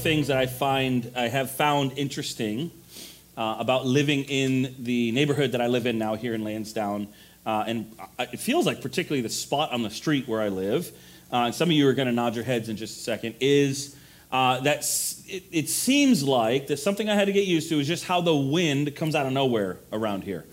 [0.00, 2.70] things that I find I have found interesting
[3.36, 7.08] uh, about living in the neighborhood that I live in now here in Lansdowne,
[7.44, 10.90] uh, and it feels like particularly the spot on the street where I live,
[11.32, 13.34] uh, and some of you are going to nod your heads in just a second,
[13.40, 13.96] is
[14.32, 14.80] uh, that
[15.26, 18.20] it, it, seems like that something I had to get used to is just how
[18.20, 20.44] the wind comes out of nowhere around here.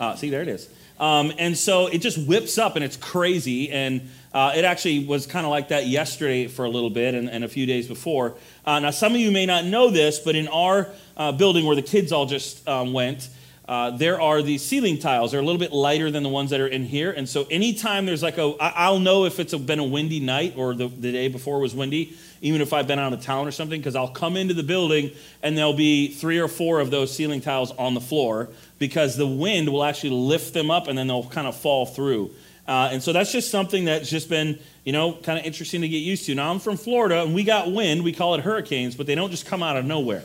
[0.00, 0.68] Uh, see, there it is.
[0.98, 3.70] Um, and so it just whips up and it's crazy.
[3.70, 7.30] And uh, it actually was kind of like that yesterday for a little bit and,
[7.30, 8.34] and a few days before.
[8.66, 11.74] Uh, now, some of you may not know this, but in our uh, building where
[11.74, 13.30] the kids all just um, went,
[13.66, 15.32] uh, there are these ceiling tiles.
[15.32, 17.10] They're a little bit lighter than the ones that are in here.
[17.12, 20.74] And so anytime there's like a, I'll know if it's been a windy night or
[20.74, 23.80] the, the day before was windy, even if I've been out of town or something,
[23.80, 25.12] because I'll come into the building
[25.42, 29.26] and there'll be three or four of those ceiling tiles on the floor because the
[29.26, 32.32] wind will actually lift them up and then they'll kind of fall through.
[32.68, 35.88] Uh, and so that's just something that's just been, you know, kind of interesting to
[35.88, 36.34] get used to.
[36.34, 38.02] Now, I'm from Florida and we got wind.
[38.02, 40.24] We call it hurricanes, but they don't just come out of nowhere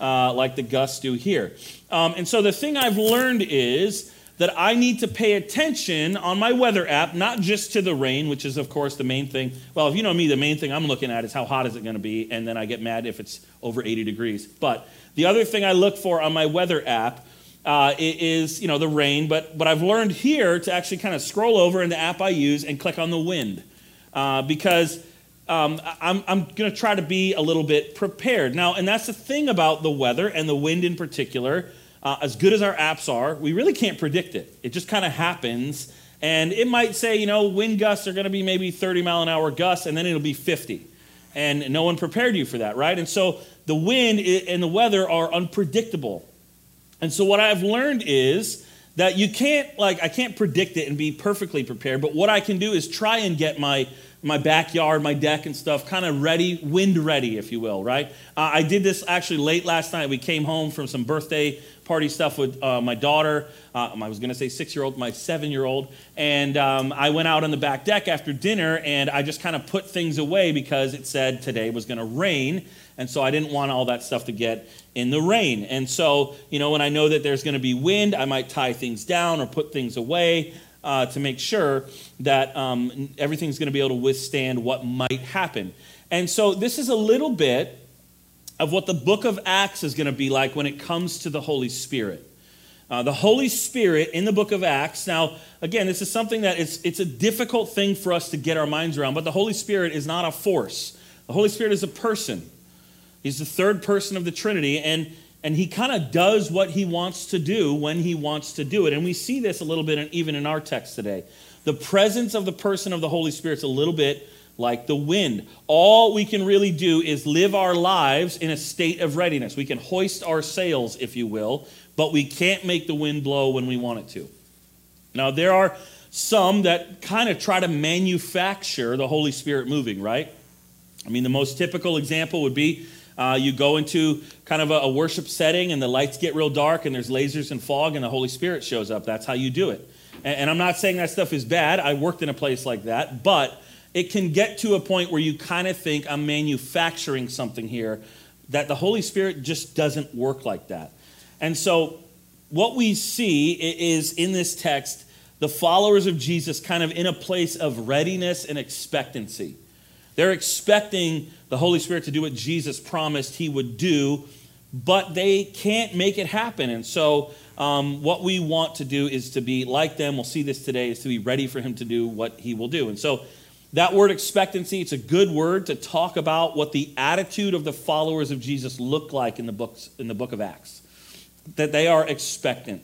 [0.00, 1.52] uh, like the gusts do here.
[1.90, 6.38] Um, and so the thing I've learned is that I need to pay attention on
[6.38, 9.52] my weather app, not just to the rain, which is, of course, the main thing.
[9.74, 11.76] Well, if you know me, the main thing I'm looking at is how hot is
[11.76, 14.46] it going to be, and then I get mad if it's over 80 degrees.
[14.46, 17.24] But the other thing I look for on my weather app
[17.64, 21.22] uh, is you know the rain, but but I've learned here to actually kind of
[21.22, 23.62] scroll over in the app I use and click on the wind
[24.12, 25.04] uh, because
[25.48, 29.06] um, I'm I'm going to try to be a little bit prepared now, and that's
[29.06, 31.66] the thing about the weather and the wind in particular.
[32.02, 34.58] Uh, as good as our apps are, we really can't predict it.
[34.64, 38.24] It just kind of happens, and it might say you know wind gusts are going
[38.24, 40.84] to be maybe 30 mile an hour gusts, and then it'll be 50,
[41.36, 42.98] and no one prepared you for that, right?
[42.98, 46.28] And so the wind and the weather are unpredictable.
[47.02, 48.64] And so what I've learned is
[48.94, 52.40] that you can't like I can't predict it and be perfectly prepared, but what I
[52.40, 53.88] can do is try and get my
[54.22, 58.08] my backyard, my deck and stuff kind of ready, wind ready, if you will, right?
[58.36, 60.08] Uh, I did this actually late last night.
[60.08, 63.48] We came home from some birthday party stuff with uh, my daughter.
[63.74, 65.92] Uh, I was going to say six year old, my seven year old.
[66.16, 69.56] And um, I went out on the back deck after dinner and I just kind
[69.56, 72.66] of put things away because it said today was going to rain.
[72.98, 75.64] And so I didn't want all that stuff to get in the rain.
[75.64, 78.48] And so, you know, when I know that there's going to be wind, I might
[78.48, 80.54] tie things down or put things away
[80.84, 81.86] uh, to make sure
[82.20, 85.72] that um, everything's going to be able to withstand what might happen.
[86.10, 87.78] And so this is a little bit
[88.58, 91.30] of what the book of Acts is going to be like when it comes to
[91.30, 92.28] the Holy Spirit.
[92.90, 95.06] Uh, the Holy Spirit in the book of Acts.
[95.06, 98.58] Now, again, this is something that it's, it's a difficult thing for us to get
[98.58, 100.98] our minds around, but the Holy Spirit is not a force.
[101.26, 102.50] The Holy Spirit is a person.
[103.22, 105.12] He's the third person of the Trinity, and,
[105.44, 108.86] and he kind of does what he wants to do when he wants to do
[108.86, 108.92] it.
[108.92, 111.24] And we see this a little bit in, even in our text today.
[111.64, 114.28] The presence of the person of the Holy Spirit is a little bit
[114.58, 115.46] like the wind.
[115.66, 119.56] All we can really do is live our lives in a state of readiness.
[119.56, 123.50] We can hoist our sails, if you will, but we can't make the wind blow
[123.50, 124.28] when we want it to.
[125.14, 125.76] Now, there are
[126.10, 130.30] some that kind of try to manufacture the Holy Spirit moving, right?
[131.06, 132.86] I mean, the most typical example would be
[133.18, 136.50] uh, you go into kind of a, a, worship setting and the lights get real
[136.50, 139.04] dark and there's lasers and fog and the Holy Spirit shows up.
[139.04, 139.88] That's how you do it.
[140.24, 141.80] And, and I'm not saying that stuff is bad.
[141.80, 143.22] I worked in a place like that.
[143.22, 143.60] But
[143.94, 148.02] it can get to a point where you kind of think I'm manufacturing something here,
[148.48, 150.92] that the Holy Spirit just doesn't work like that.
[151.40, 151.98] And so,
[152.48, 155.04] what we see is in this text,
[155.38, 159.56] the followers of Jesus kind of in a place of readiness and expectancy.
[160.14, 164.24] They're expecting the Holy Spirit to do what Jesus promised he would do,
[164.72, 166.70] but they can't make it happen.
[166.70, 170.16] And so, um, what we want to do is to be like them.
[170.16, 172.68] We'll see this today, is to be ready for him to do what he will
[172.68, 172.88] do.
[172.88, 173.24] And so,
[173.74, 177.72] that word expectancy, it's a good word to talk about what the attitude of the
[177.72, 180.82] followers of Jesus look like in the, books, in the book of Acts.
[181.56, 182.82] That they are expectant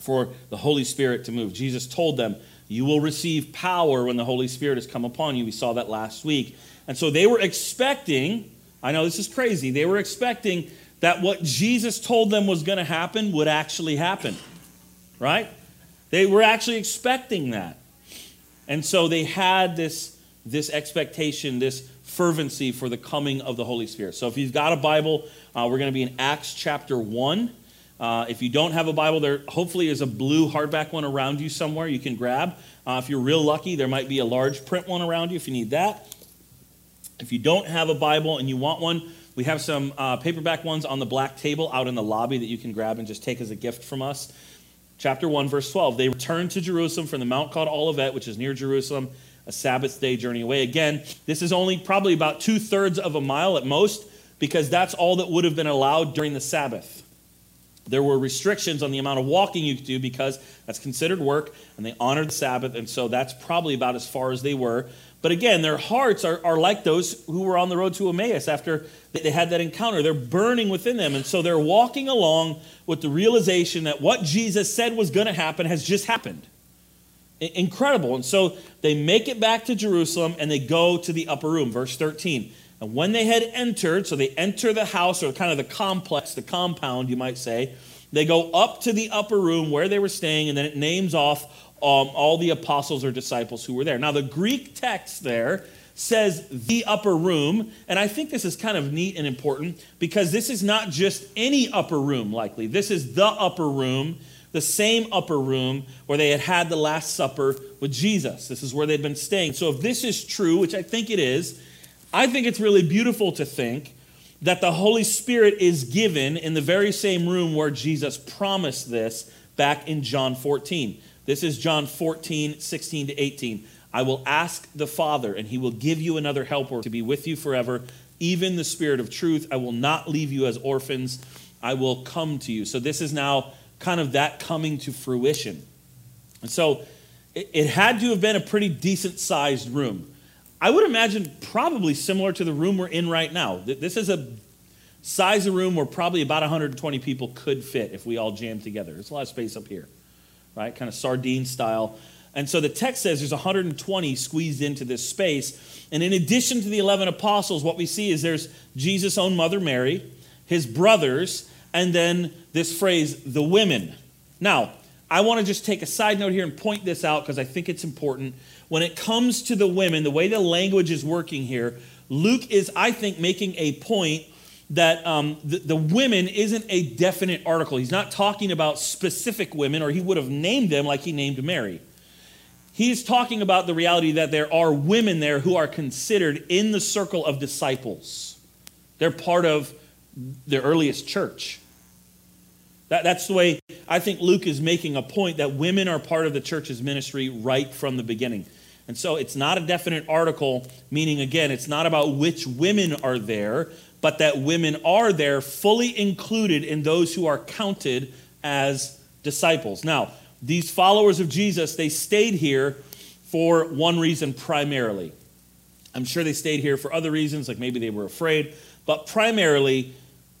[0.00, 1.52] for the Holy Spirit to move.
[1.52, 2.36] Jesus told them,
[2.68, 5.44] You will receive power when the Holy Spirit has come upon you.
[5.44, 6.56] We saw that last week.
[6.88, 8.50] And so they were expecting,
[8.82, 10.70] I know this is crazy, they were expecting
[11.00, 14.36] that what Jesus told them was going to happen would actually happen.
[15.18, 15.48] Right?
[16.10, 17.78] They were actually expecting that.
[18.66, 23.86] And so they had this, this expectation, this fervency for the coming of the Holy
[23.86, 24.14] Spirit.
[24.14, 25.24] So if you've got a Bible,
[25.54, 27.50] uh, we're going to be in Acts chapter 1.
[27.98, 31.40] Uh, if you don't have a Bible, there hopefully is a blue hardback one around
[31.40, 32.54] you somewhere you can grab.
[32.86, 35.46] Uh, if you're real lucky, there might be a large print one around you if
[35.46, 36.14] you need that.
[37.20, 40.64] If you don't have a Bible and you want one, we have some uh, paperback
[40.64, 43.22] ones on the black table out in the lobby that you can grab and just
[43.22, 44.32] take as a gift from us
[44.98, 45.96] chapter 1, verse 12.
[45.96, 49.10] They returned to Jerusalem from the mount called Olivet, which is near Jerusalem,
[49.46, 50.62] a Sabbath day journey away.
[50.62, 54.06] Again, this is only probably about two thirds of a mile at most
[54.38, 57.02] because that's all that would have been allowed during the Sabbath.
[57.86, 61.54] There were restrictions on the amount of walking you could do because that's considered work,
[61.76, 64.86] and they honored the Sabbath, and so that's probably about as far as they were.
[65.20, 68.46] But again, their hearts are, are like those who were on the road to Emmaus
[68.46, 70.02] after they had that encounter.
[70.02, 74.74] They're burning within them, and so they're walking along with the realization that what Jesus
[74.74, 76.46] said was going to happen has just happened.
[77.40, 78.14] Incredible.
[78.14, 81.72] And so they make it back to Jerusalem and they go to the upper room.
[81.72, 82.52] Verse 13.
[82.84, 86.34] And when they had entered, so they enter the house or kind of the complex,
[86.34, 87.74] the compound, you might say,
[88.12, 91.14] they go up to the upper room where they were staying, and then it names
[91.14, 91.44] off
[91.82, 93.98] um, all the apostles or disciples who were there.
[93.98, 95.64] Now, the Greek text there
[95.94, 100.30] says the upper room, and I think this is kind of neat and important because
[100.30, 102.66] this is not just any upper room, likely.
[102.66, 104.18] This is the upper room,
[104.52, 108.46] the same upper room where they had had the Last Supper with Jesus.
[108.46, 109.54] This is where they'd been staying.
[109.54, 111.58] So, if this is true, which I think it is,
[112.14, 113.92] I think it's really beautiful to think
[114.40, 119.28] that the Holy Spirit is given in the very same room where Jesus promised this
[119.56, 121.02] back in John 14.
[121.24, 123.66] This is John 14, 16 to 18.
[123.92, 127.26] I will ask the Father, and he will give you another helper to be with
[127.26, 127.82] you forever,
[128.20, 129.48] even the Spirit of truth.
[129.50, 131.20] I will not leave you as orphans.
[131.64, 132.64] I will come to you.
[132.64, 135.66] So, this is now kind of that coming to fruition.
[136.42, 136.84] And so,
[137.34, 140.13] it, had to have been a pretty decent sized room.
[140.60, 143.62] I would imagine probably similar to the room we're in right now.
[143.64, 144.28] This is a
[145.02, 148.94] size of room where probably about 120 people could fit if we all jammed together.
[148.94, 149.86] There's a lot of space up here,
[150.54, 150.74] right?
[150.74, 151.98] Kind of sardine style.
[152.34, 155.86] And so the text says there's 120 squeezed into this space.
[155.92, 159.60] And in addition to the 11 apostles, what we see is there's Jesus' own mother,
[159.60, 160.10] Mary,
[160.46, 163.94] his brothers, and then this phrase, the women.
[164.40, 164.72] Now,
[165.10, 167.44] I want to just take a side note here and point this out because I
[167.44, 168.34] think it's important
[168.68, 171.78] when it comes to the women, the way the language is working here,
[172.08, 174.24] Luke is, I think, making a point
[174.70, 177.78] that um, the, the, women isn't a definite article.
[177.78, 181.42] He's not talking about specific women, or he would have named them like he named
[181.42, 181.80] Mary.
[182.72, 186.80] He's talking about the reality that there are women there who are considered in the
[186.80, 188.38] circle of disciples.
[188.98, 189.72] They're part of
[190.46, 191.60] the earliest church.
[192.88, 196.26] That, that's the way I think Luke is making a point that women are part
[196.26, 198.46] of the church's ministry right from the beginning.
[198.86, 203.18] And so it's not a definite article, meaning, again, it's not about which women are
[203.18, 203.70] there,
[204.02, 209.84] but that women are there fully included in those who are counted as disciples.
[209.84, 212.76] Now, these followers of Jesus, they stayed here
[213.24, 215.12] for one reason primarily.
[215.94, 218.54] I'm sure they stayed here for other reasons, like maybe they were afraid,
[218.84, 219.94] but primarily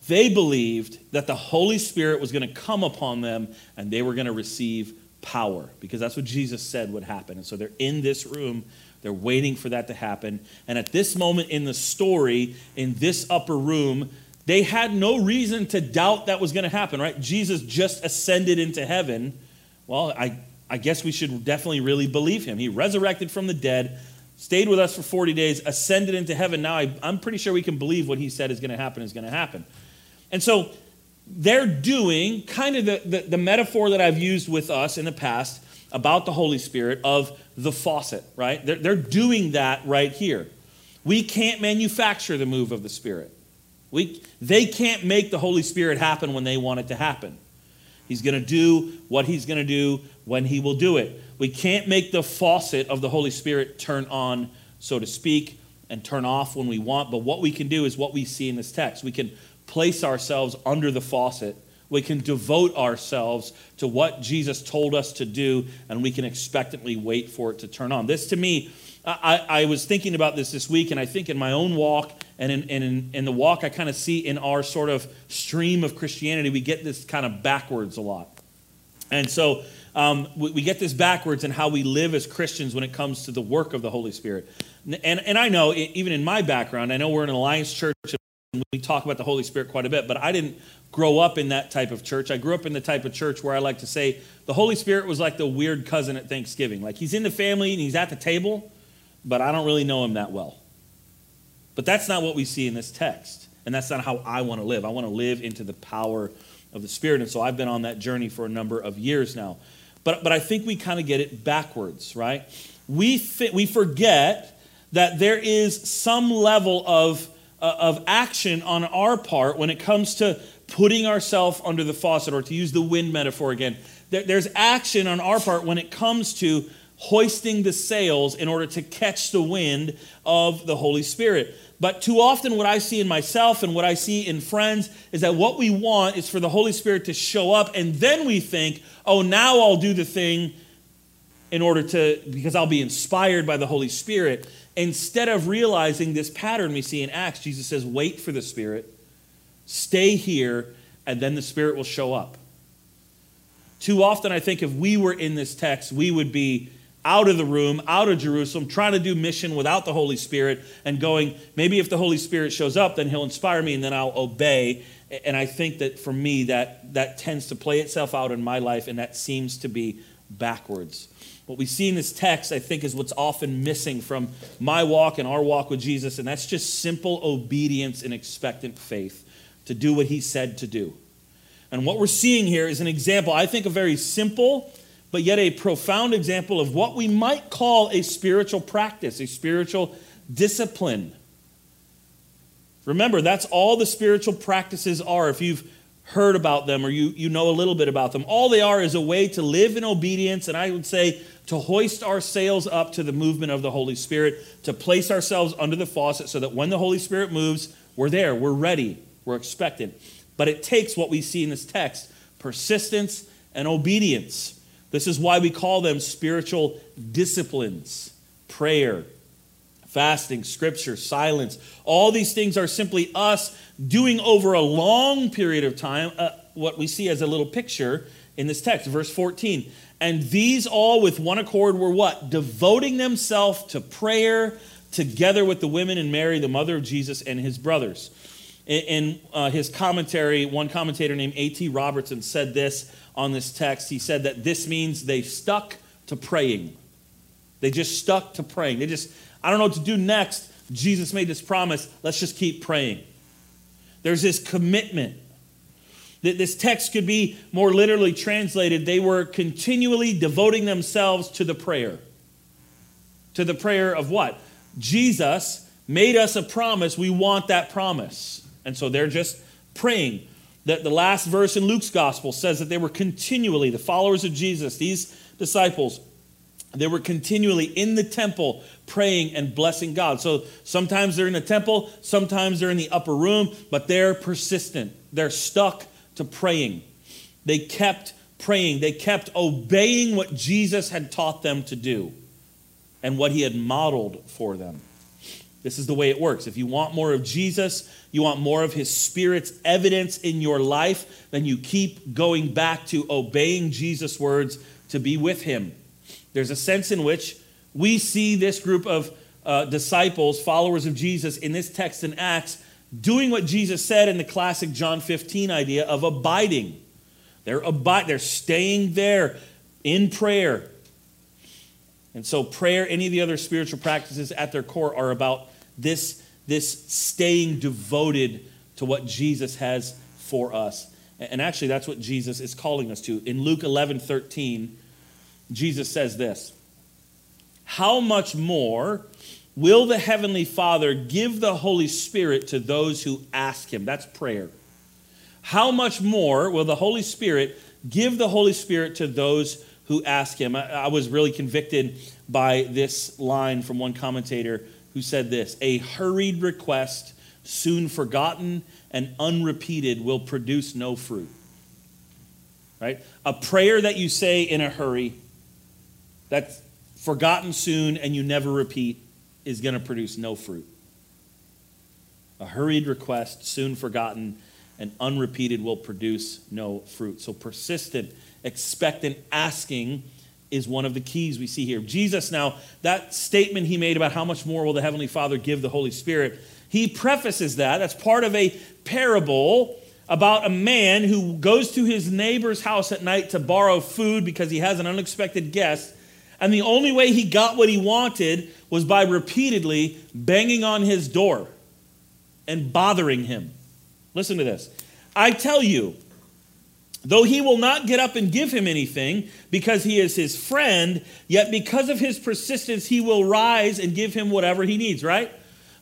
[0.06, 4.14] they believed that the Holy Spirit was going to come upon them and they were
[4.14, 7.38] going to receive power because that's what Jesus said would happen.
[7.38, 8.64] And so they're in this room,
[9.02, 10.40] they're waiting for that to happen.
[10.68, 14.10] And at this moment in the story, in this upper room,
[14.46, 17.18] they had no reason to doubt that was going to happen, right?
[17.18, 19.38] Jesus just ascended into heaven.
[19.86, 22.58] Well, I, I guess we should definitely really believe him.
[22.58, 23.98] He resurrected from the dead,
[24.36, 26.60] stayed with us for 40 days, ascended into heaven.
[26.60, 29.02] Now I, I'm pretty sure we can believe what he said is going to happen
[29.02, 29.64] is going to happen.
[30.34, 30.68] And so
[31.28, 35.12] they're doing kind of the, the, the, metaphor that I've used with us in the
[35.12, 35.62] past
[35.92, 38.66] about the Holy Spirit of the faucet, right?
[38.66, 40.48] They're, they're doing that right here.
[41.04, 43.30] We can't manufacture the move of the Spirit.
[43.92, 47.38] We, they can't make the Holy Spirit happen when they want it to happen.
[48.08, 51.22] He's going to do what he's going to do when he will do it.
[51.38, 54.50] We can't make the faucet of the Holy Spirit turn on,
[54.80, 57.12] so to speak, and turn off when we want.
[57.12, 59.04] But what we can do is what we see in this text.
[59.04, 59.30] We can
[59.66, 61.56] place ourselves under the faucet.
[61.90, 66.96] We can devote ourselves to what Jesus told us to do, and we can expectantly
[66.96, 68.06] wait for it to turn on.
[68.06, 68.72] This, to me,
[69.04, 72.12] I, I was thinking about this this week, and I think in my own walk
[72.38, 75.84] and in, in, in the walk I kind of see in our sort of stream
[75.84, 78.28] of Christianity, we get this kind of backwards a lot.
[79.10, 79.62] And so
[79.94, 83.26] um, we, we, get this backwards in how we live as Christians when it comes
[83.26, 84.48] to the work of the Holy Spirit.
[84.86, 87.94] And, and I know, even in my background, I know we're an Alliance church
[88.72, 90.58] we talk about the Holy Spirit quite a bit, but I didn't
[90.92, 92.30] grow up in that type of church.
[92.30, 94.76] I grew up in the type of church where I like to say the Holy
[94.76, 96.82] Spirit was like the weird cousin at Thanksgiving.
[96.82, 98.72] Like he's in the family and he's at the table,
[99.24, 100.56] but I don't really know him that well.
[101.74, 103.48] But that's not what we see in this text.
[103.66, 104.84] And that's not how I want to live.
[104.84, 106.30] I want to live into the power
[106.72, 107.20] of the Spirit.
[107.20, 109.56] And so I've been on that journey for a number of years now.
[110.04, 112.44] But, but I think we kind of get it backwards, right?
[112.86, 114.60] We, fi- we forget
[114.92, 117.26] that there is some level of
[117.64, 122.34] Uh, of action on our part when it comes to putting ourselves under the faucet,
[122.34, 123.74] or to use the wind metaphor again.
[124.10, 128.82] There's action on our part when it comes to hoisting the sails in order to
[128.82, 131.54] catch the wind of the Holy Spirit.
[131.80, 135.22] But too often, what I see in myself and what I see in friends is
[135.22, 138.40] that what we want is for the Holy Spirit to show up, and then we
[138.40, 140.52] think, oh, now I'll do the thing
[141.50, 144.46] in order to, because I'll be inspired by the Holy Spirit.
[144.76, 148.92] Instead of realizing this pattern we see in Acts, Jesus says, wait for the Spirit,
[149.66, 150.74] stay here,
[151.06, 152.36] and then the Spirit will show up.
[153.78, 156.70] Too often, I think if we were in this text, we would be
[157.04, 160.62] out of the room, out of Jerusalem, trying to do mission without the Holy Spirit,
[160.84, 163.92] and going, maybe if the Holy Spirit shows up, then he'll inspire me and then
[163.92, 164.84] I'll obey.
[165.24, 168.58] And I think that for me, that, that tends to play itself out in my
[168.58, 170.00] life, and that seems to be
[170.30, 171.08] backwards.
[171.46, 175.18] What we see in this text, I think, is what's often missing from my walk
[175.18, 179.28] and our walk with Jesus, and that's just simple obedience and expectant faith
[179.66, 180.94] to do what he said to do.
[181.70, 184.72] And what we're seeing here is an example, I think, a very simple
[185.14, 189.94] but yet a profound example of what we might call a spiritual practice, a spiritual
[190.28, 191.14] discipline.
[192.84, 195.28] Remember, that's all the spiritual practices are.
[195.30, 195.70] If you've
[196.02, 198.82] heard about them or you, you know a little bit about them, all they are
[198.82, 202.66] is a way to live in obedience, and I would say to hoist our sails
[202.66, 206.40] up to the movement of the Holy Spirit, to place ourselves under the faucet so
[206.40, 209.94] that when the Holy Spirit moves, we're there, we're ready, we're expected.
[210.36, 213.24] But it takes what we see in this text persistence
[213.54, 214.60] and obedience.
[214.90, 216.80] This is why we call them spiritual
[217.12, 218.12] disciplines
[218.48, 219.04] prayer,
[219.86, 221.58] fasting, scripture, silence.
[221.84, 226.78] All these things are simply us doing over a long period of time uh, what
[226.78, 229.70] we see as a little picture in this text, verse 14.
[230.00, 232.30] And these all with one accord were what?
[232.30, 234.58] Devoting themselves to prayer
[234.92, 238.10] together with the women and Mary, the mother of Jesus, and his brothers.
[238.66, 241.68] In, uh, his commentary, one commentator named A.T.
[241.68, 243.90] Robertson said this on this text.
[243.90, 246.76] He said that this means they stuck to praying.
[247.60, 248.78] They just stuck to praying.
[248.78, 249.10] They just,
[249.42, 250.50] I don't know what to do next.
[250.72, 251.92] Jesus made this promise.
[252.02, 253.04] Let's just keep praying.
[254.02, 255.16] There's this commitment.
[256.24, 258.86] That this text could be more literally translated.
[258.86, 261.98] They were continually devoting themselves to the prayer.
[263.34, 264.40] To the prayer of what?
[264.78, 266.96] Jesus made us a promise.
[266.96, 268.46] We want that promise.
[268.64, 269.38] And so they're just
[269.74, 270.26] praying
[270.64, 274.32] that the last verse in Luke's gospel says that they were continually, the followers of
[274.32, 276.00] Jesus, these disciples,
[276.74, 280.22] they were continually in the temple praying and blessing God.
[280.22, 284.92] So sometimes they're in the temple, sometimes they're in the upper room, but they're persistent.
[285.12, 285.84] They're stuck
[286.16, 286.82] to praying.
[287.44, 292.12] They kept praying, they kept obeying what Jesus had taught them to do
[293.02, 294.80] and what he had modeled for them.
[295.62, 296.46] This is the way it works.
[296.46, 300.60] If you want more of Jesus, you want more of his spirit's evidence in your
[300.60, 304.58] life, then you keep going back to obeying Jesus' words
[304.90, 305.74] to be with him.
[306.34, 307.38] There's a sense in which
[307.72, 309.10] we see this group of
[309.44, 312.62] uh, disciples, followers of Jesus, in this text in Acts,
[313.00, 316.80] doing what Jesus said in the classic John 15 idea of abiding.
[317.44, 319.36] They're, abide, they're staying there
[319.82, 320.70] in prayer.
[322.14, 326.22] And so, prayer, any of the other spiritual practices at their core are about this,
[326.46, 328.46] this staying devoted
[328.76, 330.90] to what Jesus has for us.
[331.18, 333.22] And actually, that's what Jesus is calling us to.
[333.24, 334.78] In Luke 11 13,
[335.52, 336.52] Jesus says this
[337.64, 339.06] How much more
[339.56, 343.84] will the Heavenly Father give the Holy Spirit to those who ask Him?
[343.84, 344.48] That's prayer.
[345.42, 347.58] How much more will the Holy Spirit
[347.88, 350.56] give the Holy Spirit to those who ask Him?
[350.56, 355.78] I, I was really convicted by this line from one commentator who said this A
[355.78, 361.28] hurried request, soon forgotten and unrepeated, will produce no fruit.
[362.80, 363.00] Right?
[363.24, 365.14] A prayer that you say in a hurry,
[366.28, 366.60] that's
[366.96, 369.03] forgotten soon and you never repeat,
[369.44, 370.66] is going to produce no fruit.
[372.40, 374.38] A hurried request, soon forgotten
[374.78, 377.20] and unrepeated, will produce no fruit.
[377.20, 380.02] So persistent, expectant asking
[380.50, 381.80] is one of the keys we see here.
[381.80, 385.62] Jesus, now, that statement he made about how much more will the Heavenly Father give
[385.62, 387.78] the Holy Spirit, he prefaces that.
[387.78, 388.50] That's part of a
[388.84, 394.24] parable about a man who goes to his neighbor's house at night to borrow food
[394.24, 395.94] because he has an unexpected guest.
[396.40, 401.08] And the only way he got what he wanted was by repeatedly banging on his
[401.08, 401.48] door
[402.46, 403.52] and bothering him.
[404.14, 404.68] Listen to this.
[405.16, 405.96] I tell you,
[407.04, 411.04] Though he will not get up and give him anything because he is his friend,
[411.28, 415.30] yet because of his persistence, he will rise and give him whatever he needs, right?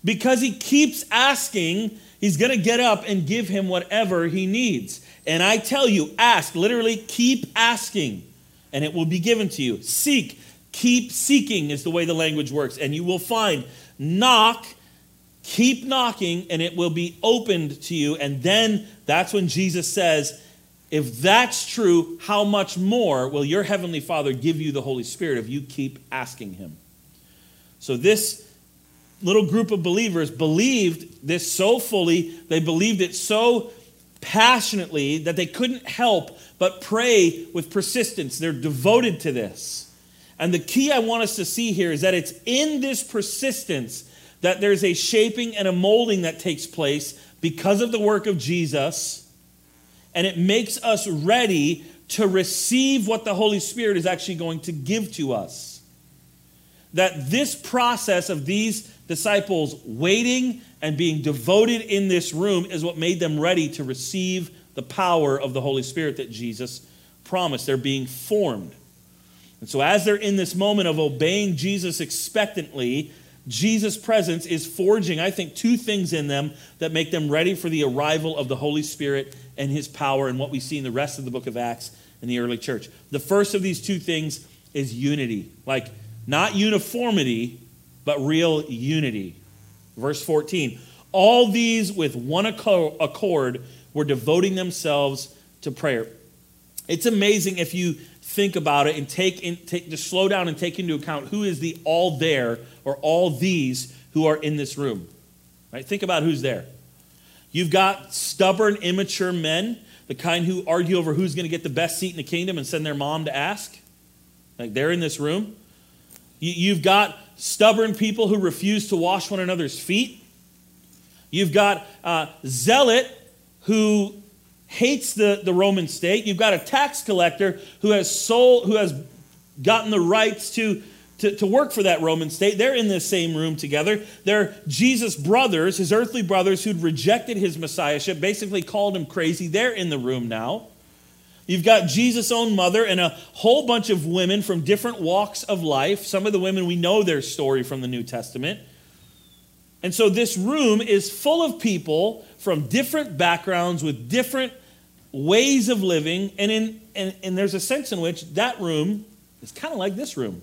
[0.05, 5.01] Because he keeps asking, he's going to get up and give him whatever he needs.
[5.25, 8.25] And I tell you, ask, literally, keep asking,
[8.73, 9.81] and it will be given to you.
[9.83, 10.41] Seek,
[10.73, 13.65] keep seeking is the way the language works, and you will find.
[13.99, 14.67] Knock,
[15.43, 18.17] Keep knocking and it will be opened to you.
[18.17, 20.41] And then that's when Jesus says,
[20.91, 25.39] if that's true, how much more will your heavenly Father give you the Holy Spirit
[25.39, 26.77] if you keep asking him?
[27.81, 28.49] So this
[29.23, 33.73] little group of believers believed this so fully, they believed it so
[34.21, 38.39] passionately that they couldn't help but pray with persistence.
[38.39, 39.82] They're devoted to this.
[40.39, 44.05] And the key I want us to see here is that it's in this persistence
[44.41, 48.39] that there's a shaping and a molding that takes place because of the work of
[48.39, 49.31] Jesus.
[50.15, 54.73] And it makes us ready to receive what the Holy Spirit is actually going to
[54.73, 55.81] give to us.
[56.95, 62.99] That this process of these disciples waiting and being devoted in this room is what
[62.99, 66.85] made them ready to receive the power of the Holy Spirit that Jesus
[67.25, 67.67] promised.
[67.67, 68.75] They're being formed.
[69.63, 73.13] And so, as they're in this moment of obeying Jesus expectantly,
[73.47, 77.69] Jesus' presence is forging, I think, two things in them that make them ready for
[77.69, 80.91] the arrival of the Holy Spirit and his power and what we see in the
[80.91, 82.89] rest of the book of Acts in the early church.
[83.13, 85.49] The first of these two things is unity.
[85.65, 85.87] Like,
[86.27, 87.61] not uniformity,
[88.05, 89.37] but real unity.
[89.97, 90.81] Verse 14
[91.13, 93.63] All these with one accord
[93.95, 96.09] were devoting themselves to prayer.
[96.89, 97.95] It's amazing if you
[98.33, 101.45] think about it and take, in, take just slow down and take into account who
[101.45, 105.07] is the all there or all these who are in this room.
[105.71, 105.87] Right?
[105.87, 106.65] Think about who's there.
[107.51, 111.69] You've got stubborn, immature men, the kind who argue over who's going to get the
[111.69, 113.79] best seat in the kingdom and send their mom to ask.
[114.59, 115.57] Like they're in this room.
[116.41, 120.25] You've got stubborn people who refuse to wash one another's feet.
[121.31, 123.07] You've got a zealot
[123.63, 124.22] who
[124.73, 126.25] hates the, the Roman state.
[126.25, 128.95] You've got a tax collector who has sold, who has
[129.61, 130.83] gotten the rights to,
[131.19, 132.57] to, to work for that Roman state.
[132.57, 134.01] They're in the same room together.
[134.25, 139.47] They're Jesus' brothers, his earthly brothers who'd rejected his messiahship, basically called him crazy.
[139.47, 140.69] They're in the room now.
[141.47, 145.63] You've got Jesus' own mother and a whole bunch of women from different walks of
[145.63, 146.07] life.
[146.07, 148.61] Some of the women, we know their story from the New Testament.
[149.83, 154.55] And so this room is full of people from different backgrounds with different
[155.13, 156.33] ways of living.
[156.39, 159.05] And, in, and, and there's a sense in which that room
[159.43, 160.43] is kind of like this room.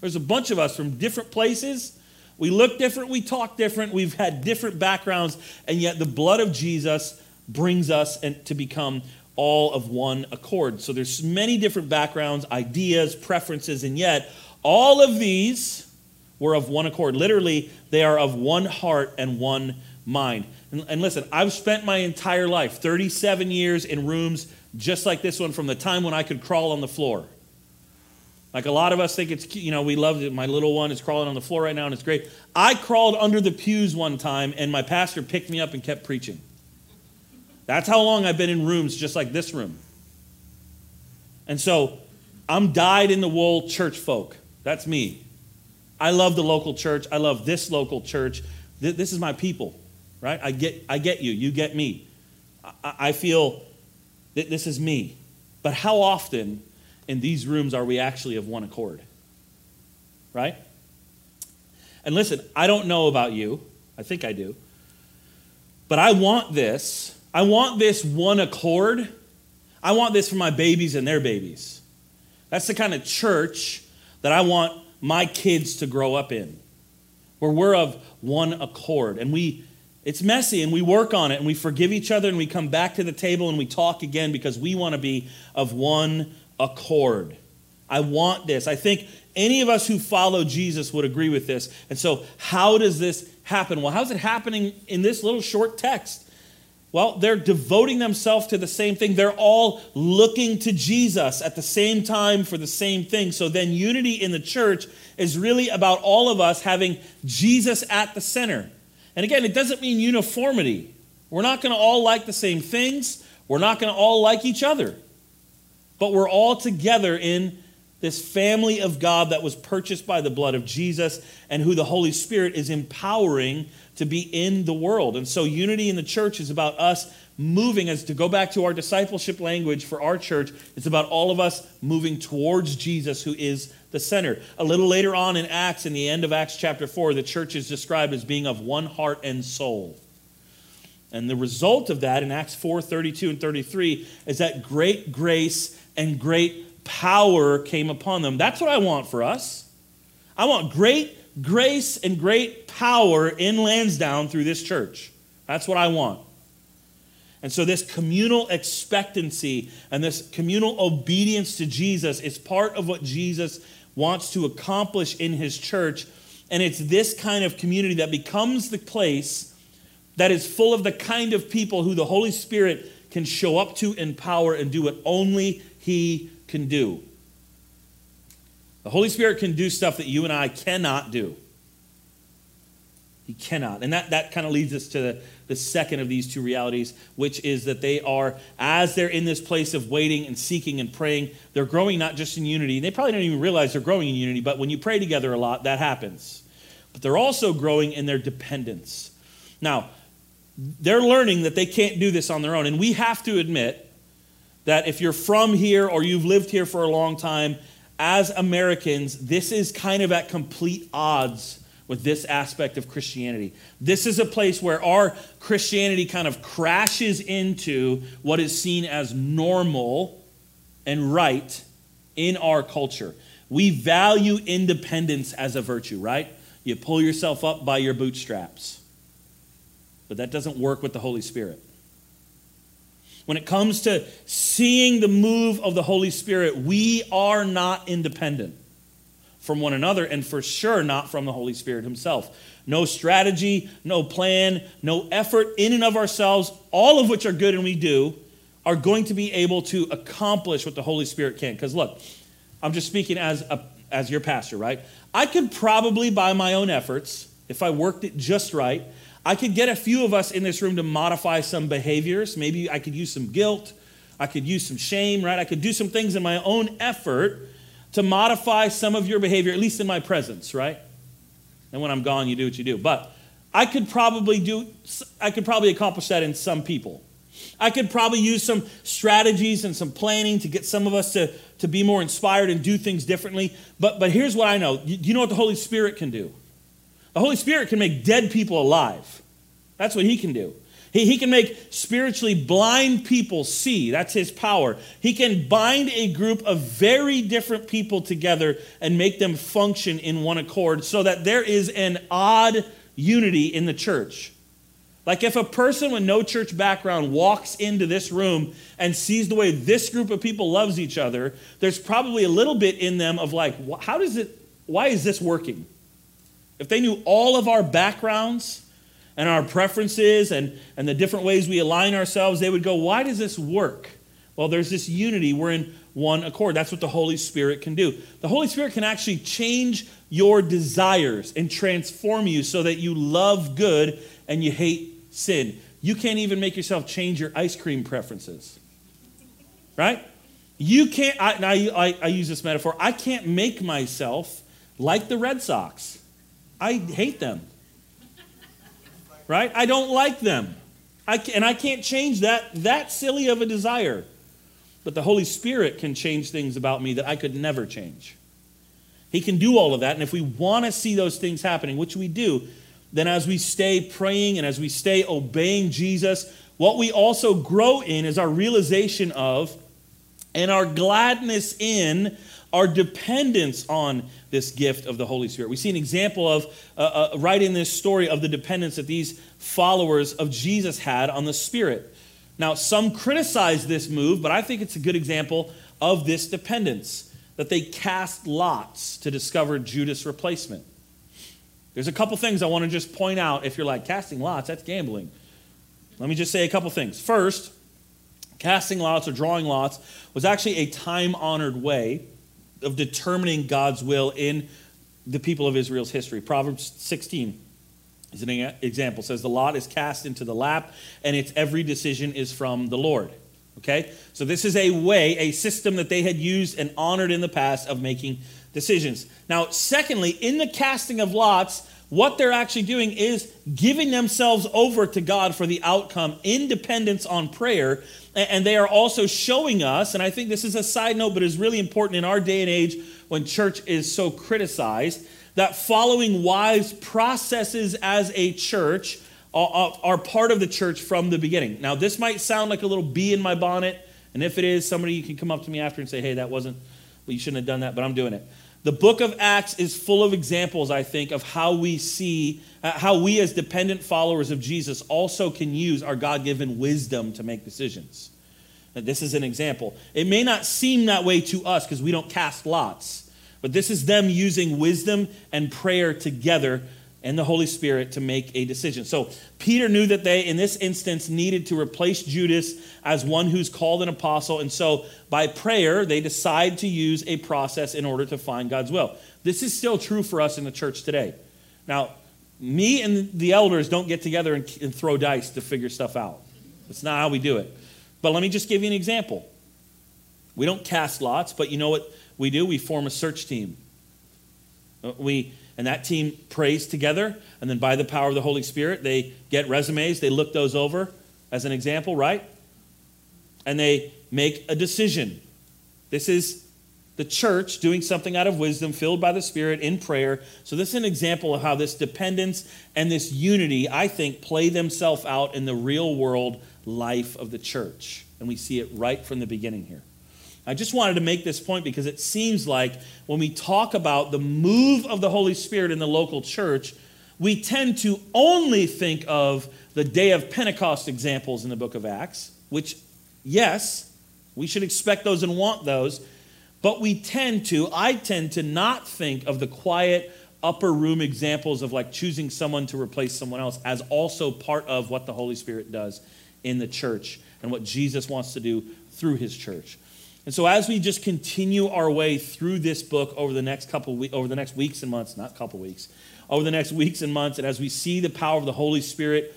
[0.00, 1.98] There's a bunch of us from different places.
[2.38, 5.36] We look different, we talk different, we've had different backgrounds,
[5.66, 9.02] and yet the blood of Jesus brings us and to become
[9.34, 10.80] all of one accord.
[10.80, 14.30] So there's many different backgrounds, ideas, preferences, and yet
[14.62, 15.92] all of these
[16.38, 17.16] were of one accord.
[17.16, 20.44] Literally, they are of one heart and one mind.
[20.70, 25.40] And, and listen, I've spent my entire life, 37 years in rooms just like this
[25.40, 27.26] one, from the time when I could crawl on the floor.
[28.52, 30.32] Like a lot of us think it's, you know, we love it.
[30.32, 32.28] My little one is crawling on the floor right now and it's great.
[32.56, 36.04] I crawled under the pews one time and my pastor picked me up and kept
[36.04, 36.40] preaching.
[37.66, 39.78] That's how long I've been in rooms just like this room.
[41.46, 41.98] And so
[42.48, 44.36] I'm dyed in the wool church folk.
[44.64, 45.22] That's me.
[46.00, 47.06] I love the local church.
[47.12, 48.42] I love this local church.
[48.80, 49.78] This is my people,
[50.20, 50.40] right?
[50.42, 51.32] I get, I get you.
[51.32, 52.06] You get me.
[52.82, 53.62] I feel
[54.34, 55.16] that this is me.
[55.62, 56.62] But how often
[57.06, 59.00] in these rooms are we actually of one accord?
[60.32, 60.56] Right?
[62.04, 63.60] And listen, I don't know about you.
[63.96, 64.54] I think I do.
[65.88, 69.08] But I want this I want this one accord.
[69.82, 71.80] I want this for my babies and their babies.
[72.50, 73.84] That's the kind of church
[74.22, 76.58] that I want my kids to grow up in,
[77.38, 79.18] where we're of one accord.
[79.18, 79.64] And we,
[80.08, 82.68] it's messy and we work on it and we forgive each other and we come
[82.68, 86.34] back to the table and we talk again because we want to be of one
[86.58, 87.36] accord.
[87.90, 88.66] I want this.
[88.66, 91.70] I think any of us who follow Jesus would agree with this.
[91.90, 93.82] And so, how does this happen?
[93.82, 96.26] Well, how's it happening in this little short text?
[96.90, 99.14] Well, they're devoting themselves to the same thing.
[99.14, 103.30] They're all looking to Jesus at the same time for the same thing.
[103.30, 104.86] So then, unity in the church
[105.18, 108.70] is really about all of us having Jesus at the center.
[109.18, 110.94] And again, it doesn't mean uniformity.
[111.28, 114.44] We're not going to all like the same things, we're not going to all like
[114.44, 114.94] each other.
[115.98, 117.60] But we're all together in
[117.98, 121.82] this family of God that was purchased by the blood of Jesus and who the
[121.82, 125.16] Holy Spirit is empowering to be in the world.
[125.16, 128.66] And so, unity in the church is about us moving, as to go back to
[128.66, 133.34] our discipleship language for our church, it's about all of us moving towards Jesus, who
[133.34, 134.40] is the center.
[134.58, 137.56] A little later on in Acts, in the end of Acts chapter 4, the church
[137.56, 139.98] is described as being of one heart and soul.
[141.10, 145.80] And the result of that in Acts 4 32 and 33 is that great grace
[145.96, 148.36] and great power came upon them.
[148.36, 149.70] That's what I want for us.
[150.36, 155.12] I want great grace and great power in Lansdowne through this church.
[155.46, 156.20] That's what I want.
[157.42, 163.02] And so, this communal expectancy and this communal obedience to Jesus is part of what
[163.02, 163.64] Jesus
[163.98, 166.06] wants to accomplish in his church.
[166.50, 169.54] And it's this kind of community that becomes the place
[170.16, 173.74] that is full of the kind of people who the Holy Spirit can show up
[173.76, 177.02] to, empower, and do what only he can do.
[178.84, 181.36] The Holy Spirit can do stuff that you and I cannot do.
[183.28, 183.82] He cannot.
[183.82, 186.94] And that, that kind of leads us to the, the second of these two realities,
[187.14, 190.90] which is that they are, as they're in this place of waiting and seeking and
[190.90, 192.78] praying, they're growing not just in unity.
[192.78, 195.30] And They probably don't even realize they're growing in unity, but when you pray together
[195.34, 196.42] a lot, that happens.
[196.94, 199.10] But they're also growing in their dependence.
[199.60, 199.90] Now,
[200.56, 202.64] they're learning that they can't do this on their own.
[202.64, 203.92] And we have to admit
[204.64, 207.56] that if you're from here or you've lived here for a long time,
[207.98, 213.54] as Americans, this is kind of at complete odds with this aspect of Christianity.
[213.80, 219.12] This is a place where our Christianity kind of crashes into what is seen as
[219.12, 220.24] normal
[220.86, 221.64] and right
[222.14, 223.14] in our culture.
[223.48, 226.28] We value independence as a virtue, right?
[226.62, 228.82] You pull yourself up by your bootstraps.
[230.08, 231.58] But that doesn't work with the Holy Spirit.
[233.24, 238.54] When it comes to seeing the move of the Holy Spirit, we are not independent
[239.40, 242.36] from one another, and for sure not from the Holy Spirit Himself.
[242.66, 247.54] No strategy, no plan, no effort in and of ourselves, all of which are good
[247.54, 248.14] and we do,
[248.66, 251.54] are going to be able to accomplish what the Holy Spirit can.
[251.54, 251.98] Because look,
[252.62, 254.80] I'm just speaking as, a, as your pastor, right?
[255.14, 258.82] I could probably, by my own efforts, if I worked it just right,
[259.24, 262.36] I could get a few of us in this room to modify some behaviors.
[262.36, 263.72] Maybe I could use some guilt.
[264.20, 265.38] I could use some shame, right?
[265.38, 267.48] I could do some things in my own effort
[267.92, 270.78] to modify some of your behavior, at least in my presence, right?
[271.72, 272.78] And when I'm gone, you do what you do.
[272.78, 273.12] But
[273.52, 274.66] I could probably do,
[275.20, 277.02] I could probably accomplish that in some people.
[277.60, 281.32] I could probably use some strategies and some planning to get some of us to,
[281.58, 283.56] to be more inspired and do things differently.
[283.78, 284.80] But, but here's what I know.
[284.84, 286.32] You, you know what the Holy Spirit can do?
[287.14, 289.22] The Holy Spirit can make dead people alive.
[289.76, 290.54] That's what He can do.
[290.92, 293.90] He, he can make spiritually blind people see.
[293.90, 294.76] That's his power.
[295.00, 300.22] He can bind a group of very different people together and make them function in
[300.22, 302.64] one accord so that there is an odd
[302.96, 304.32] unity in the church.
[305.08, 309.34] Like if a person with no church background walks into this room and sees the
[309.34, 313.18] way this group of people loves each other, there's probably a little bit in them
[313.18, 315.64] of like, how does it, why is this working?
[316.58, 318.67] If they knew all of our backgrounds,
[319.18, 323.02] and our preferences and, and the different ways we align ourselves, they would go, Why
[323.02, 323.90] does this work?
[324.36, 325.32] Well, there's this unity.
[325.32, 326.54] We're in one accord.
[326.54, 327.98] That's what the Holy Spirit can do.
[328.20, 333.56] The Holy Spirit can actually change your desires and transform you so that you love
[333.56, 335.58] good and you hate sin.
[335.80, 338.60] You can't even make yourself change your ice cream preferences.
[339.76, 340.06] Right?
[340.58, 344.42] You can't, I, I, I use this metaphor, I can't make myself
[344.78, 346.00] like the Red Sox.
[346.60, 347.40] I hate them
[349.28, 349.52] right?
[349.54, 350.56] I don't like them.
[351.06, 354.04] I and I can't change that that silly of a desire.
[354.84, 358.16] But the Holy Spirit can change things about me that I could never change.
[359.10, 359.94] He can do all of that.
[359.94, 362.48] And if we want to see those things happening, which we do,
[362.92, 367.80] then as we stay praying and as we stay obeying Jesus, what we also grow
[367.82, 369.54] in is our realization of
[370.34, 372.16] and our gladness in
[372.52, 375.50] our dependence on this gift of the Holy Spirit.
[375.50, 376.80] We see an example of, uh,
[377.12, 381.24] uh, right in this story, of the dependence that these followers of Jesus had on
[381.24, 381.94] the Spirit.
[382.38, 387.14] Now, some criticize this move, but I think it's a good example of this dependence
[387.36, 390.64] that they cast lots to discover Judas' replacement.
[391.74, 393.44] There's a couple things I want to just point out.
[393.44, 395.10] If you're like, casting lots, that's gambling.
[395.98, 397.00] Let me just say a couple things.
[397.00, 397.52] First,
[398.38, 399.78] casting lots or drawing lots
[400.14, 402.06] was actually a time honored way
[402.62, 404.48] of determining God's will in
[405.06, 406.20] the people of Israel's history.
[406.20, 407.40] Proverbs 16
[408.12, 408.30] is an
[408.62, 409.00] example.
[409.02, 412.68] It says the lot is cast into the lap, and its every decision is from
[412.68, 413.10] the Lord.
[413.58, 413.92] Okay?
[414.12, 417.28] So this is a way, a system that they had used and honored in the
[417.28, 418.18] past of making
[418.52, 419.06] decisions.
[419.28, 424.86] Now, secondly, in the casting of lots, what they're actually doing is giving themselves over
[424.86, 427.82] to God for the outcome in dependence on prayer.
[428.14, 431.22] And they are also showing us, and I think this is a side note, but
[431.22, 432.76] is really important in our day and age
[433.08, 438.98] when church is so criticized, that following wise processes as a church
[439.32, 441.60] are part of the church from the beginning.
[441.60, 443.78] Now, this might sound like a little bee in my bonnet,
[444.14, 446.14] and if it is, somebody you can come up to me after and say, hey,
[446.14, 446.56] that wasn't,
[447.06, 448.26] well, you shouldn't have done that, but I'm doing it.
[448.68, 452.72] The book of Acts is full of examples, I think, of how we see, uh,
[452.72, 457.22] how we as dependent followers of Jesus also can use our God given wisdom to
[457.22, 458.10] make decisions.
[458.74, 459.74] And this is an example.
[459.94, 463.70] It may not seem that way to us because we don't cast lots, but this
[463.70, 466.62] is them using wisdom and prayer together
[467.02, 468.84] and the Holy Spirit to make a decision.
[468.84, 473.48] So Peter knew that they, in this instance, needed to replace Judas as one who's
[473.48, 474.40] called an apostle.
[474.40, 478.72] And so by prayer, they decide to use a process in order to find God's
[478.72, 478.96] will.
[479.22, 481.14] This is still true for us in the church today.
[481.68, 481.90] Now,
[482.40, 486.20] me and the elders don't get together and, and throw dice to figure stuff out.
[486.66, 487.56] That's not how we do it.
[488.02, 489.28] But let me just give you an example.
[490.36, 492.46] We don't cast lots, but you know what we do?
[492.46, 493.56] We form a search team.
[494.84, 498.44] Uh, we and that team prays together, and then by the power of the Holy
[498.44, 500.92] Spirit, they get resumes, they look those over
[501.32, 502.22] as an example, right?
[503.44, 505.20] And they make a decision.
[505.90, 506.46] This is
[506.94, 510.20] the church doing something out of wisdom, filled by the Spirit in prayer.
[510.44, 514.48] So, this is an example of how this dependence and this unity, I think, play
[514.48, 518.04] themselves out in the real world life of the church.
[518.20, 519.82] And we see it right from the beginning here.
[520.48, 522.72] I just wanted to make this point because it seems like
[523.04, 526.74] when we talk about the move of the Holy Spirit in the local church,
[527.18, 531.84] we tend to only think of the day of Pentecost examples in the book of
[531.84, 532.78] Acts, which,
[533.24, 533.92] yes,
[534.36, 536.00] we should expect those and want those,
[536.62, 540.10] but we tend to, I tend to not think of the quiet
[540.42, 544.88] upper room examples of like choosing someone to replace someone else as also part of
[544.88, 546.00] what the Holy Spirit does
[546.42, 549.76] in the church and what Jesus wants to do through his church.
[550.28, 553.96] And so as we just continue our way through this book over the next couple
[553.96, 555.88] we- over the next weeks and months, not couple weeks,
[556.28, 558.82] over the next weeks and months, and as we see the power of the Holy
[558.82, 559.34] Spirit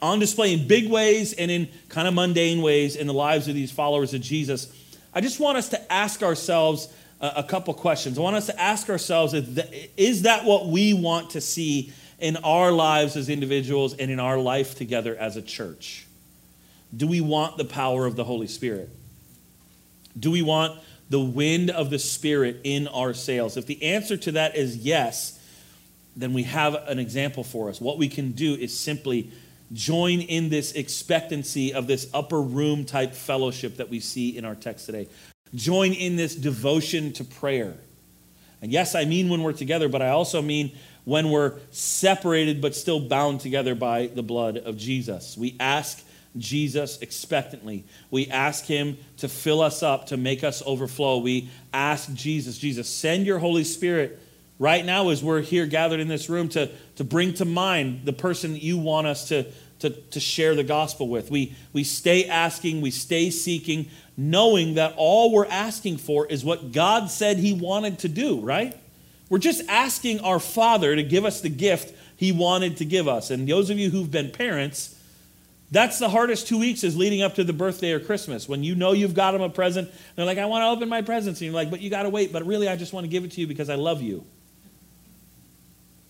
[0.00, 3.54] on display in big ways and in kind of mundane ways in the lives of
[3.54, 4.72] these followers of Jesus,
[5.12, 6.88] I just want us to ask ourselves
[7.20, 8.18] a, a couple questions.
[8.18, 12.72] I want us to ask ourselves is that what we want to see in our
[12.72, 16.06] lives as individuals and in our life together as a church?
[16.96, 18.88] Do we want the power of the Holy Spirit?
[20.20, 20.78] Do we want
[21.08, 23.56] the wind of the Spirit in our sails?
[23.56, 25.38] If the answer to that is yes,
[26.16, 27.80] then we have an example for us.
[27.80, 29.30] What we can do is simply
[29.72, 34.54] join in this expectancy of this upper room type fellowship that we see in our
[34.54, 35.08] text today.
[35.54, 37.74] Join in this devotion to prayer.
[38.62, 42.74] And yes, I mean when we're together, but I also mean when we're separated but
[42.74, 45.36] still bound together by the blood of Jesus.
[45.36, 46.04] We ask
[46.36, 47.84] Jesus expectantly.
[48.10, 51.18] We ask Him to fill us up, to make us overflow.
[51.18, 54.20] We ask Jesus, Jesus, send your Holy Spirit
[54.58, 58.12] right now as we're here gathered in this room to, to bring to mind the
[58.12, 59.46] person that you want us to,
[59.80, 61.30] to, to share the gospel with.
[61.30, 66.72] We, we stay asking, we stay seeking, knowing that all we're asking for is what
[66.72, 68.76] God said He wanted to do, right?
[69.30, 73.30] We're just asking our Father to give us the gift He wanted to give us.
[73.30, 74.94] And those of you who've been parents,
[75.70, 78.74] that's the hardest two weeks is leading up to the birthday or Christmas when you
[78.74, 79.88] know you've got them a present.
[79.88, 81.40] And they're like, I want to open my presents.
[81.40, 82.32] And you're like, but you got to wait.
[82.32, 84.24] But really, I just want to give it to you because I love you.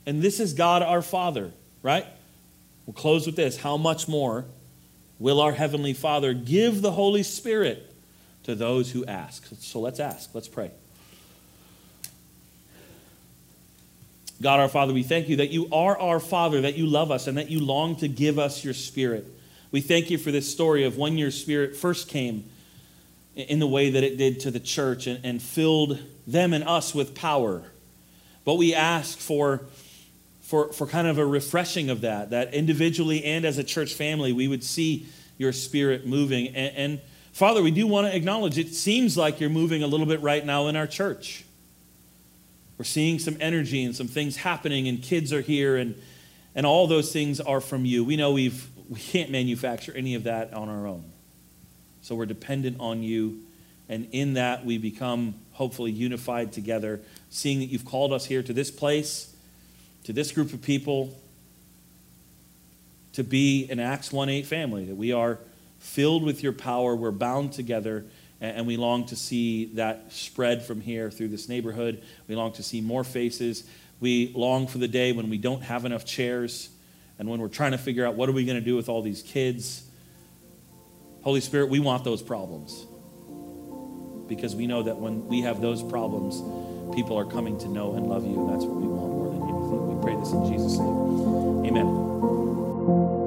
[0.06, 2.06] And this is God our Father, right?
[2.86, 3.58] We'll close with this.
[3.58, 4.46] How much more
[5.18, 7.94] will our Heavenly Father give the Holy Spirit
[8.44, 9.46] to those who ask?
[9.58, 10.34] So let's ask.
[10.34, 10.70] Let's pray.
[14.40, 17.26] God our Father, we thank you that you are our Father, that you love us,
[17.26, 19.26] and that you long to give us your Spirit.
[19.72, 22.44] We thank you for this story of when your spirit first came
[23.36, 26.94] in the way that it did to the church and, and filled them and us
[26.94, 27.62] with power.
[28.44, 29.62] But we ask for,
[30.42, 34.32] for, for kind of a refreshing of that, that individually and as a church family,
[34.32, 35.06] we would see
[35.38, 36.48] your spirit moving.
[36.48, 37.00] And, and
[37.32, 40.44] Father, we do want to acknowledge it seems like you're moving a little bit right
[40.44, 41.44] now in our church.
[42.76, 45.94] We're seeing some energy and some things happening, and kids are here, and,
[46.54, 48.02] and all those things are from you.
[48.04, 51.04] We know we've we can't manufacture any of that on our own.
[52.02, 53.40] So we're dependent on you.
[53.88, 57.00] And in that, we become hopefully unified together,
[57.30, 59.34] seeing that you've called us here to this place,
[60.04, 61.16] to this group of people,
[63.12, 65.38] to be an Acts 1 8 family, that we are
[65.78, 68.04] filled with your power, we're bound together,
[68.40, 72.02] and we long to see that spread from here through this neighborhood.
[72.26, 73.64] We long to see more faces.
[74.00, 76.70] We long for the day when we don't have enough chairs
[77.20, 79.02] and when we're trying to figure out what are we going to do with all
[79.02, 79.84] these kids.
[81.20, 82.86] Holy Spirit, we want those problems.
[84.26, 86.40] Because we know that when we have those problems,
[86.96, 88.40] people are coming to know and love you.
[88.40, 89.98] And that's what we want more than anything.
[89.98, 91.66] We pray this in Jesus' name.
[91.66, 93.19] Amen.